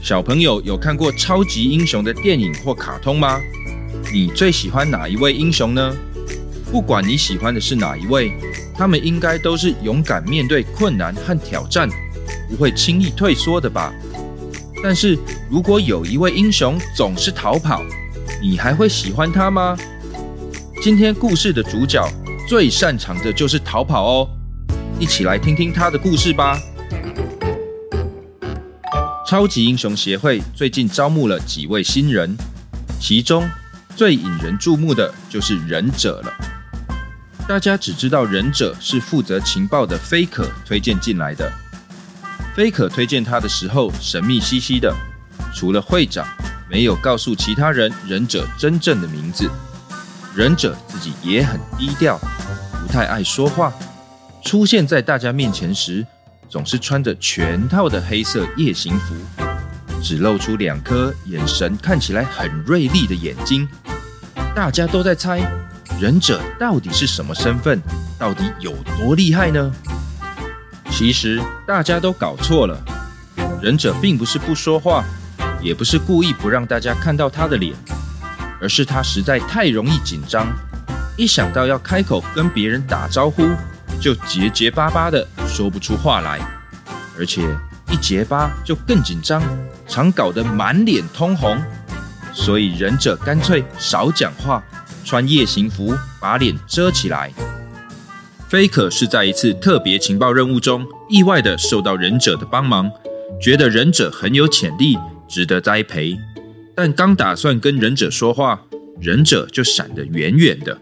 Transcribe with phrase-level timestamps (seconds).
[0.00, 3.40] 小朋友有看过超级英雄的电影或卡通吗？
[4.12, 5.94] 你最喜欢哪一位英雄呢？
[6.70, 8.32] 不管你喜欢的是哪一位，
[8.74, 11.88] 他们应该都是勇敢面对困难和挑战，
[12.48, 13.92] 不会轻易退缩的吧？
[14.82, 15.18] 但是
[15.50, 17.82] 如果有一位英雄总是逃跑，
[18.40, 19.76] 你还会喜欢他吗？
[20.80, 22.08] 今天故事的主角
[22.48, 24.28] 最擅长的就是逃跑哦，
[25.00, 26.56] 一起来听听他的故事吧。
[29.28, 32.34] 超级英雄协会最近招募了几位新人，
[32.98, 33.46] 其中
[33.94, 36.32] 最引人注目的就是忍者了。
[37.46, 41.52] 大家只知道忍者是负责情报的菲可推荐进来的。
[42.56, 44.90] 菲可推荐他的时候神秘兮兮的，
[45.54, 46.26] 除了会长，
[46.70, 49.46] 没有告诉其他人忍者真正的名字。
[50.34, 52.18] 忍者自己也很低调，
[52.80, 53.74] 不太爱说话，
[54.42, 56.06] 出现在大家面前时。
[56.48, 59.14] 总是穿着全套的黑色夜行服，
[60.02, 63.68] 只露出两颗眼神看起来很锐利的眼睛。
[64.54, 65.40] 大家都在猜
[66.00, 67.80] 忍者到底是什么身份，
[68.18, 69.70] 到底有多厉害呢？
[70.90, 72.76] 其实大家都搞错了，
[73.62, 75.04] 忍者并不是不说话，
[75.60, 77.74] 也不是故意不让大家看到他的脸，
[78.58, 80.46] 而是他实在太容易紧张，
[81.16, 83.46] 一想到要开口跟别人打招呼。
[84.00, 86.38] 就结结巴巴的说不出话来，
[87.18, 87.42] 而且
[87.90, 89.42] 一结巴就更紧张，
[89.86, 91.58] 常搞得满脸通红。
[92.32, 94.62] 所以忍者干脆少讲话，
[95.04, 97.32] 穿夜行服把脸遮起来。
[98.48, 102.90] 菲可是在一次特别情报任务中意外的受到忍者的帮忙，
[103.40, 104.96] 觉得忍者很有潜力，
[105.28, 106.16] 值得栽培。
[106.76, 108.60] 但刚打算跟忍者说话，
[109.00, 110.78] 忍者就闪得远远的。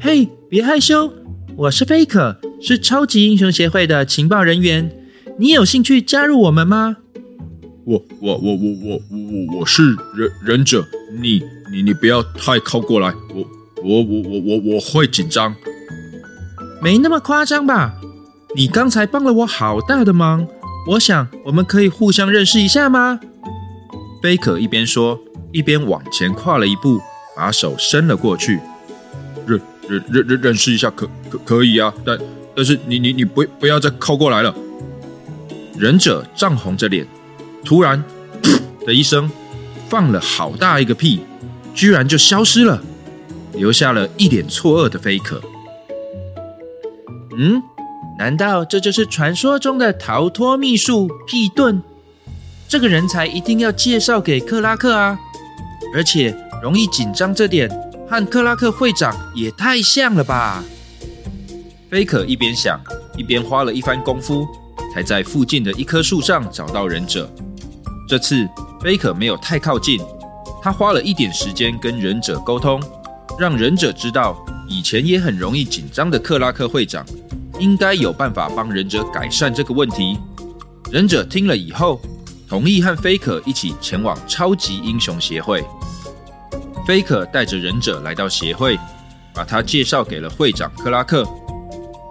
[0.00, 1.21] 嘿，别害羞。
[1.56, 4.90] 我是菲可，是超级英雄协会的情报人员。
[5.38, 6.96] 你有兴趣加入我们吗？
[7.84, 10.86] 我我我我我我我是忍忍者。
[11.20, 13.46] 你你你不要太靠过来，我
[13.82, 15.54] 我我我我我会紧张。
[16.80, 17.94] 没那么夸张吧？
[18.56, 20.46] 你刚才帮了我好大的忙，
[20.88, 23.20] 我想我们可以互相认识一下吗？
[24.22, 25.20] 菲可一边说，
[25.52, 26.98] 一边往前跨了一步，
[27.36, 28.58] 把手伸了过去。
[29.88, 32.18] 认认认认识一下可可可以啊，但
[32.54, 34.54] 但是你你你不不要再靠过来了。
[35.78, 37.06] 忍者涨红着脸，
[37.64, 38.02] 突然
[38.86, 39.30] 的一声，
[39.88, 41.22] 放了好大一个屁，
[41.74, 42.80] 居然就消失了，
[43.54, 45.40] 留下了一脸错愕的菲可。
[47.36, 47.62] 嗯，
[48.18, 51.80] 难道这就是传说中的逃脱秘术屁遁？
[52.68, 55.18] 这个人才一定要介绍给克拉克啊！
[55.94, 57.68] 而且容易紧张这点。
[58.12, 60.62] 和克拉克会长也太像了吧！
[61.90, 62.78] 菲可一边想，
[63.16, 64.46] 一边花了一番功夫，
[64.92, 67.26] 才在附近的一棵树上找到忍者。
[68.06, 68.46] 这次
[68.82, 69.98] 菲可没有太靠近，
[70.62, 72.78] 他花了一点时间跟忍者沟通，
[73.38, 74.36] 让忍者知道
[74.68, 77.02] 以前也很容易紧张的克拉克会长，
[77.58, 80.18] 应该有办法帮忍者改善这个问题。
[80.90, 81.98] 忍者听了以后，
[82.46, 85.64] 同意和菲可一起前往超级英雄协会。
[86.84, 88.76] 菲可带着忍者来到协会，
[89.32, 91.24] 把他介绍给了会长克拉克。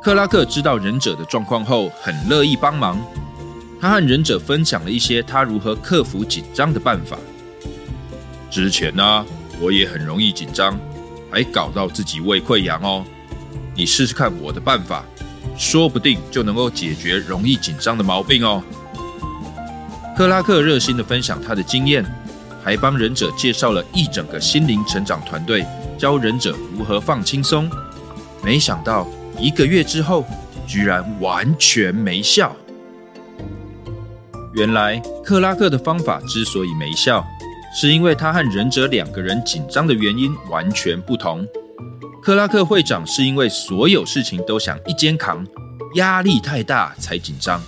[0.02, 3.00] 克拉克知道忍者的状况后，很乐意帮忙。
[3.82, 7.18] 他和忍者分享了一些他如何克服紧张的办法。
[8.50, 9.26] 之前呢，
[9.60, 10.80] 我也很容易紧张，
[11.30, 13.04] 还搞到自己胃溃疡哦。
[13.76, 15.04] 你试试看我的办法，
[15.58, 18.64] 说不定就能够解决容易紧张的毛病哦。
[20.16, 22.06] 克拉克热心的分享他的经验。
[22.64, 25.66] 还帮忍者介绍了一整个心灵成长团队，
[25.98, 27.70] 教忍者如何放轻松。
[28.44, 30.26] 没想到一个月之后，
[30.68, 32.56] 居然完全没效。
[34.54, 37.26] 原来克拉克的方法之所以没效，
[37.74, 41.48] 是因为他和忍者两个人紧张的原因完全不同。
[42.22, 45.46] 克拉克会长是因为所有事情都想一肩扛，
[45.96, 47.62] 压力太大才紧张，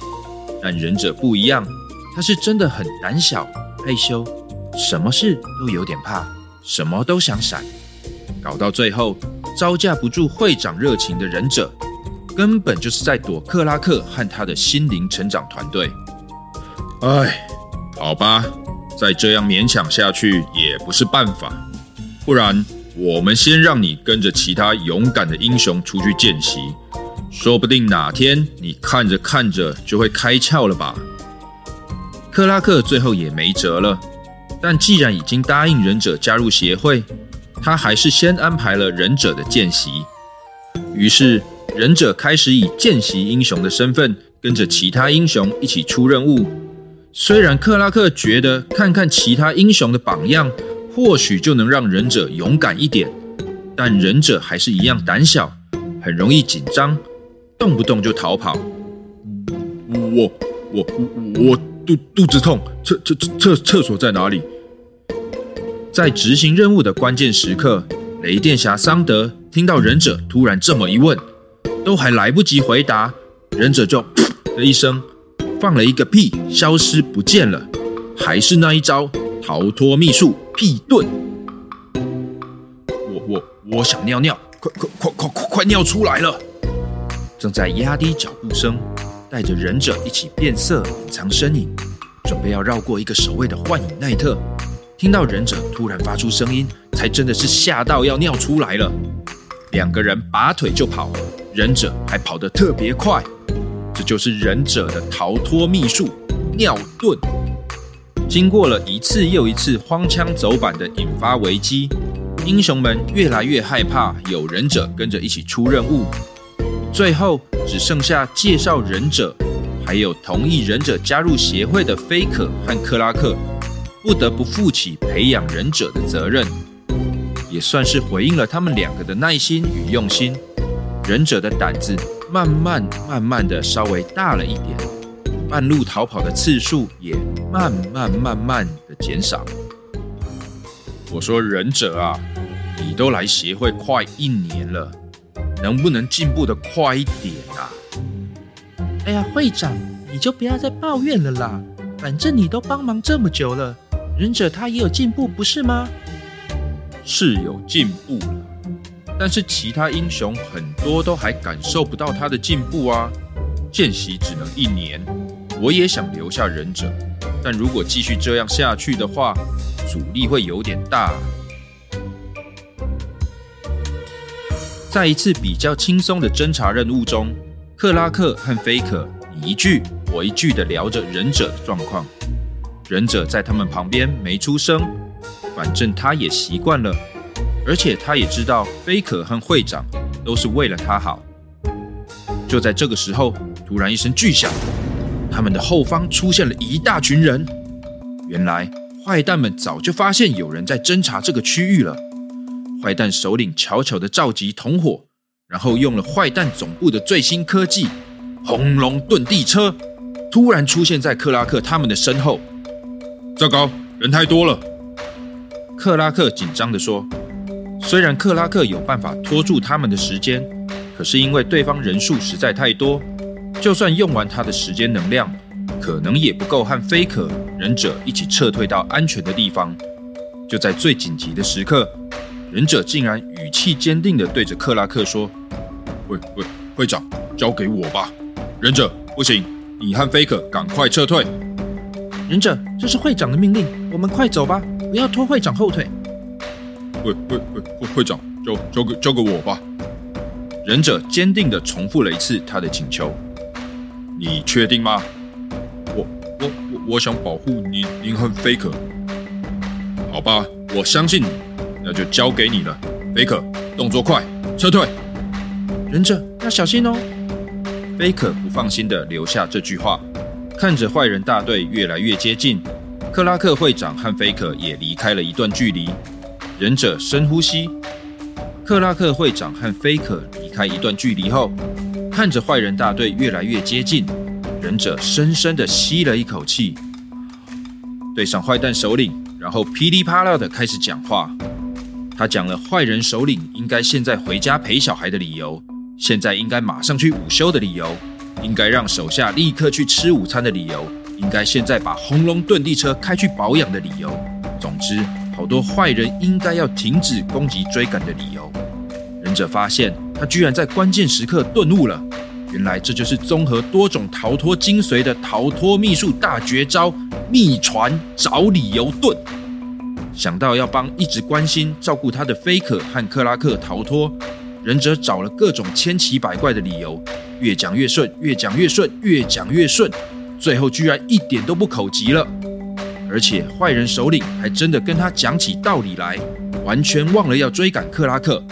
[0.62, 1.66] 但忍者不一样，
[2.16, 3.46] 他是真的很胆小
[3.86, 4.24] 害羞。
[4.78, 6.26] 什么事都有点怕，
[6.64, 7.64] 什么都想闪，
[8.42, 9.16] 搞到最后
[9.58, 11.72] 招架不住会长热情的忍者，
[12.36, 15.92] 根本就是在躲克拉克和他的心灵成长团队。
[17.02, 17.48] 哎，
[18.00, 18.44] 好吧，
[19.00, 21.54] 再这样勉强下去也不是办法。
[22.26, 22.66] 不然，
[22.96, 26.60] 我们先让你跟着其他勇敢的英雄出去见习，
[27.30, 30.96] 说不定哪天你看着看着就会开窍了吧。
[32.32, 34.00] 克拉克最后也没辙了，
[34.64, 37.04] 但既然已经答应忍者加入协会，
[37.62, 39.92] 他还是先安排了忍者的见习。
[40.96, 41.44] 于是，
[41.76, 46.48] 忍者开始以见习英雄的身份，跟着其他英雄一起出任务。
[47.12, 50.50] 虽然克拉克觉得看看其他英雄的榜样，
[50.96, 53.12] 或许就能让忍者勇敢一点，
[53.76, 55.52] 但忍者还是一样胆小，
[56.02, 56.98] 很容易紧张，
[57.60, 58.58] 动不动就逃跑。
[59.90, 60.32] 我
[60.72, 60.86] 我
[61.50, 64.42] 我肚肚子痛，厕厕厕厕所在哪里？
[65.94, 67.84] 在执行任务的关键时刻，
[68.24, 71.16] 雷电侠桑德听到忍者突然这么一问，
[71.86, 73.14] 都还来不及回答，
[73.52, 75.00] 忍者就噗 的一声
[75.62, 77.64] 放了一个屁，消失不见了。
[78.18, 79.08] 还是那一招
[79.46, 81.06] 逃脱秘术屁遁。
[82.90, 86.36] 我我我想尿尿，快快快快快快尿出来了！
[87.38, 88.76] 正在压低脚步声，
[89.30, 91.70] 带着忍者一起变色隐藏身影，
[92.24, 94.36] 准备要绕过一个守卫的幻影奈特。
[95.04, 98.90] 听到忍者突然发出声音，才真的是吓到要尿出来了。
[99.72, 101.12] 两个人拔腿就跑，
[101.54, 103.22] 忍者还跑得特别快。
[103.94, 106.08] 这就是忍者的逃脱秘术——
[106.58, 107.20] 尿遁。
[108.30, 111.90] 经过了一次又一次荒腔走板的引发危机，
[112.46, 116.06] 英雄们越来越害怕有忍者跟着一起出任务。
[116.94, 119.36] 最后只剩下介绍忍者，
[119.86, 123.36] 还有同意忍者加入协会的菲可和克拉克。
[124.04, 126.46] 不得不负起培养忍者的责任，
[127.50, 130.36] 也算是回应了他们两个的耐心与用心。
[131.08, 131.96] 忍者的胆子
[132.30, 134.78] 慢慢慢慢的稍微大了一点，
[135.50, 137.16] 半路逃跑的次数也
[137.50, 139.46] 慢慢慢慢的减少。
[141.10, 142.20] 我说忍者啊，
[142.86, 144.92] 你都来协会快一年了，
[145.62, 147.72] 能不能进步的快一点啊？
[149.06, 149.72] 哎呀，会长，
[150.12, 151.62] 你就不要再抱怨了啦，
[152.00, 153.74] 反正你都帮忙这么久了。
[154.18, 155.90] 忍者他也有进步，不是吗？
[157.04, 158.36] 是有进步了，
[159.20, 163.12] 但是其他英雄很多都还感受不到他的进步啊。
[163.72, 165.04] 见习只能一年，
[165.60, 166.94] 我也想留下忍者，
[167.44, 169.34] 但如果继续这样下去的话，
[169.92, 171.12] 阻力会有点大。
[174.92, 177.34] 在一次比较轻松的侦查任务中，
[177.76, 179.82] 克拉克和菲可你一句
[180.12, 182.06] 我一句的聊着忍者的状况。
[182.90, 184.82] 忍者在他们旁边没出声，
[185.56, 186.94] 反正他也习惯了，
[187.66, 189.86] 而且他也知道菲可和会长
[190.26, 191.24] 都是为了他好。
[192.48, 193.34] 就在这个时候，
[193.66, 194.52] 突然一声巨响，
[195.32, 197.46] 他们的后方出现了一大群人。
[198.28, 198.70] 原来
[199.06, 201.96] 坏蛋们早就发现有人在侦查这个区域了。
[202.84, 205.06] 坏蛋首领悄悄地召集同伙，
[205.48, 207.88] 然后用了坏蛋总部的最新科技——
[208.46, 209.74] 轰隆遁地车，
[210.30, 212.42] 突然出现在克拉克他们的身后。
[213.36, 213.68] 糟糕，
[214.00, 214.58] 人太多了！
[215.76, 217.04] 克拉克紧张地说
[217.82, 220.42] ：“虽然克拉克有办法拖住他们的时间，
[220.96, 223.02] 可是因为对方人数实在太多，
[223.60, 225.30] 就算用完他的时间能量，
[225.82, 227.28] 可能也不够和菲可
[227.58, 229.76] 忍者一起撤退到安全的地方。
[230.48, 231.90] 就在最紧急的时刻，
[232.52, 235.30] 忍者竟然语气坚定地对着克拉克说
[236.08, 237.04] ：‘喂喂会长，
[237.36, 238.12] 交给我吧！
[238.62, 239.44] 忍者不行，
[239.82, 241.26] 你和菲可赶快撤退。’”
[242.34, 244.60] 忍者，这是会长的命令，我们快走吧，
[244.90, 245.88] 不要拖会长后腿。
[247.04, 249.62] 会会会会会长，交交给交给我吧。
[250.66, 253.14] 忍者坚定地重复了一次他的请求。
[254.20, 255.00] 你确定吗？
[255.96, 256.08] 我
[256.40, 258.72] 我我我想保护您您和菲可。
[260.12, 261.28] 好吧，我相信你，
[261.86, 262.76] 那就交给你了。
[263.14, 263.44] 菲可，
[263.78, 264.24] 动作快，
[264.58, 264.90] 撤退。
[265.92, 266.96] 忍者要小心哦。
[268.00, 270.00] 菲可不放心地留下这句话。
[270.58, 272.62] 看着坏人大队越来越接近，
[273.12, 275.90] 克拉克会长和菲可也离开了一段距离。
[276.60, 277.70] 忍者深呼吸。
[278.64, 281.52] 克拉克会长和菲可离开一段距离后，
[282.10, 284.06] 看着坏人大队越来越接近，
[284.62, 286.76] 忍者深深的吸了一口气，
[288.16, 291.30] 对上坏蛋首领，然后噼里啪啦的开始讲话。
[292.16, 295.62] 他讲了坏人首领应该现在回家陪小孩的理由，
[295.98, 297.94] 现在应该马上去午休的理由。
[298.44, 300.86] 应该让手下立刻去吃午餐的理由，
[301.18, 304.12] 应该现在把轰隆遁地车开去保养的理由。
[304.60, 305.00] 总之，
[305.36, 308.52] 好多坏人应该要停止攻击追赶的理由。
[309.24, 312.02] 忍者发现，他居然在关键时刻顿悟了。
[312.52, 316.94] 原来这就是综合多种逃脱精髓的逃脱秘术大绝招——
[317.32, 319.18] 秘传找理由遁。
[320.14, 324.12] 想到要帮一直关心照顾他的菲可和克拉克逃脱，
[324.64, 327.04] 忍者找了各种千奇百怪的理由，
[327.40, 329.92] 越讲越顺，越讲越顺，越讲越顺，
[330.40, 332.28] 最后居然一点都不口急了。
[333.10, 336.18] 而且坏人首领还真的跟他讲起道理来，
[336.66, 338.44] 完全忘了要追赶克拉克。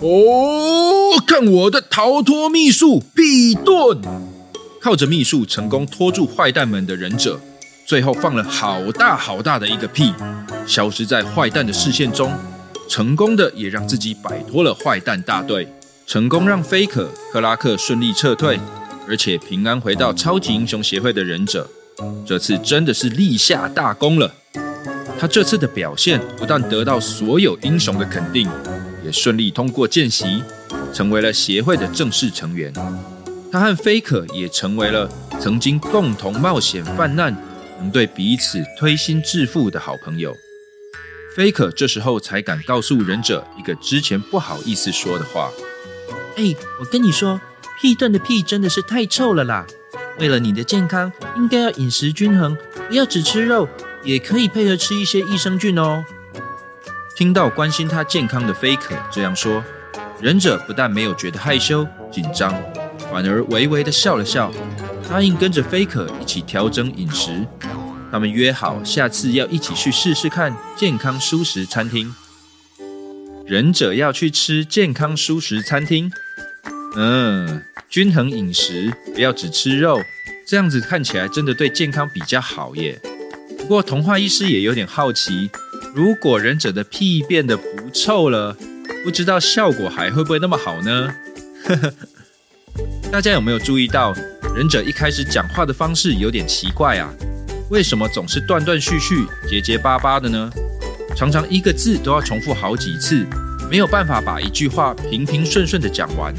[0.00, 3.98] 哦，看我的逃脱秘术屁盾！
[4.80, 7.40] 靠着秘术成功拖住坏蛋们的忍者，
[7.84, 10.12] 最后放了好大好大的一个屁，
[10.66, 12.30] 消失在坏蛋的视线中，
[12.88, 15.66] 成功的也让自己摆脱了坏蛋大队，
[16.06, 18.60] 成功让菲可克拉克顺利撤退，
[19.08, 21.68] 而且平安回到超级英雄协会的忍者。
[22.24, 24.32] 这次真的是立下大功了。
[25.18, 28.48] 他这次的表现不但得到所有英雄的肯定，
[29.04, 30.44] 也顺利通过见习，
[30.94, 32.72] 成为了协会的正式成员。
[33.50, 35.10] 他和菲可也成为了
[35.40, 37.36] 曾经共同冒险犯难，
[37.80, 40.32] 能对彼此推心置腹的好朋友。
[41.34, 45.50] 菲可这时候才敢告诉忍者一个之前不好意思说的话
[46.36, 47.40] ：“哎，我跟你说，
[47.80, 49.66] 屁盾的屁真的是太臭了啦。”
[50.20, 52.56] 为了你的健康，应该要饮食均衡，
[52.88, 53.68] 不要只吃肉，
[54.02, 56.04] 也可以配合吃一些益生菌哦。
[57.14, 59.62] 听到关心他健康的菲可这样说，
[60.20, 62.54] 忍者不但没有觉得害羞紧张，
[63.10, 64.52] 反而微微的笑了笑，
[65.08, 67.46] 答应跟着菲可一起调整饮食。
[68.10, 72.14] 他们约好下次要一起去试试看健康蔬食餐厅。
[73.44, 76.10] 忍者要去吃健康蔬食餐厅，
[76.96, 77.62] 嗯。
[77.88, 80.02] 均衡饮食，不要只吃肉，
[80.44, 83.00] 这样子看起来真的对健康比较好耶。
[83.56, 85.48] 不过童话医师也有点好奇，
[85.94, 88.56] 如果忍者的屁变得不臭了，
[89.04, 91.14] 不知道效果还会不会那么好呢？
[91.64, 91.94] 呵 呵
[93.10, 94.12] 大家有没有注意到，
[94.54, 97.08] 忍者一开始讲话的方式有点奇怪啊？
[97.70, 100.50] 为什么总是断断续续、结结巴巴的呢？
[101.16, 103.24] 常常一个字都要重复好几次，
[103.70, 106.34] 没有办法把一句话平平顺顺的讲完。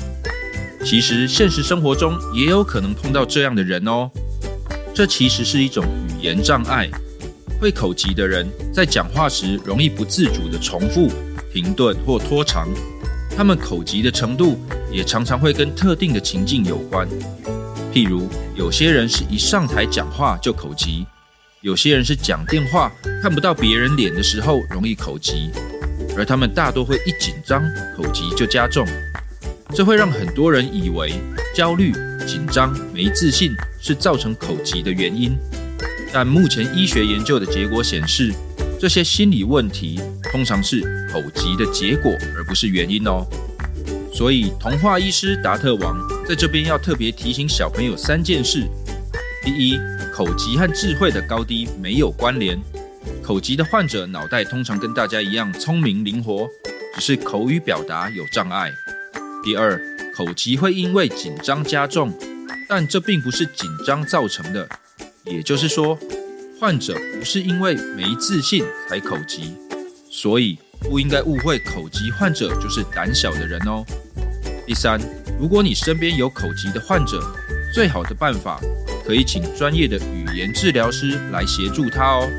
[0.89, 4.09] 其实现实生活中也有可能碰到这样的人哦。
[4.95, 6.89] 这其实是一种语言障碍。
[7.59, 11.11] 会口疾的人在讲话时容易不自主的重复、
[11.51, 12.69] 停顿或拖长。
[13.35, 14.57] 他们口疾的程度
[14.89, 17.05] 也常常会跟特定的情境有关。
[17.93, 21.05] 譬如，有些人是一上台讲话就口疾；
[21.59, 22.89] 有些人是讲电话
[23.21, 25.51] 看不到别人脸的时候容易口疾，
[26.15, 27.61] 而他们大多会一紧张
[27.97, 28.87] 口疾就加重。
[29.77, 31.13] 这会让很多人以为
[31.53, 31.93] 焦虑、
[32.25, 35.37] 紧张、没自信是造成口疾的原因，
[36.11, 38.33] 但目前医学研究的结果显示，
[38.79, 40.81] 这些心理问题通常是
[41.13, 43.23] 口疾的结果，而不是原因哦。
[44.11, 45.95] 所以，童话医师达特王
[46.27, 48.63] 在这边要特别提醒小朋友三件事：
[49.43, 49.77] 第一，
[50.11, 52.59] 口疾和智慧的高低没有关联，
[53.21, 56.49] 口疾的患者脑袋通常跟大家一样聪明灵活，
[56.95, 58.71] 只是口语表达有障碍。
[59.43, 59.79] 第二，
[60.13, 62.13] 口疾会因为紧张加重，
[62.67, 64.67] 但这并不是紧张造成的，
[65.23, 65.97] 也就是说，
[66.59, 69.55] 患者不是因为没自信才口疾，
[70.09, 73.85] 所以不应该误会口疾患者就是胆小的人哦。
[74.65, 74.99] 第三，
[75.39, 77.23] 如果你身边有口疾的患者，
[77.73, 78.59] 最好的办法
[79.05, 82.29] 可以请专业的语言治疗师来协助他哦。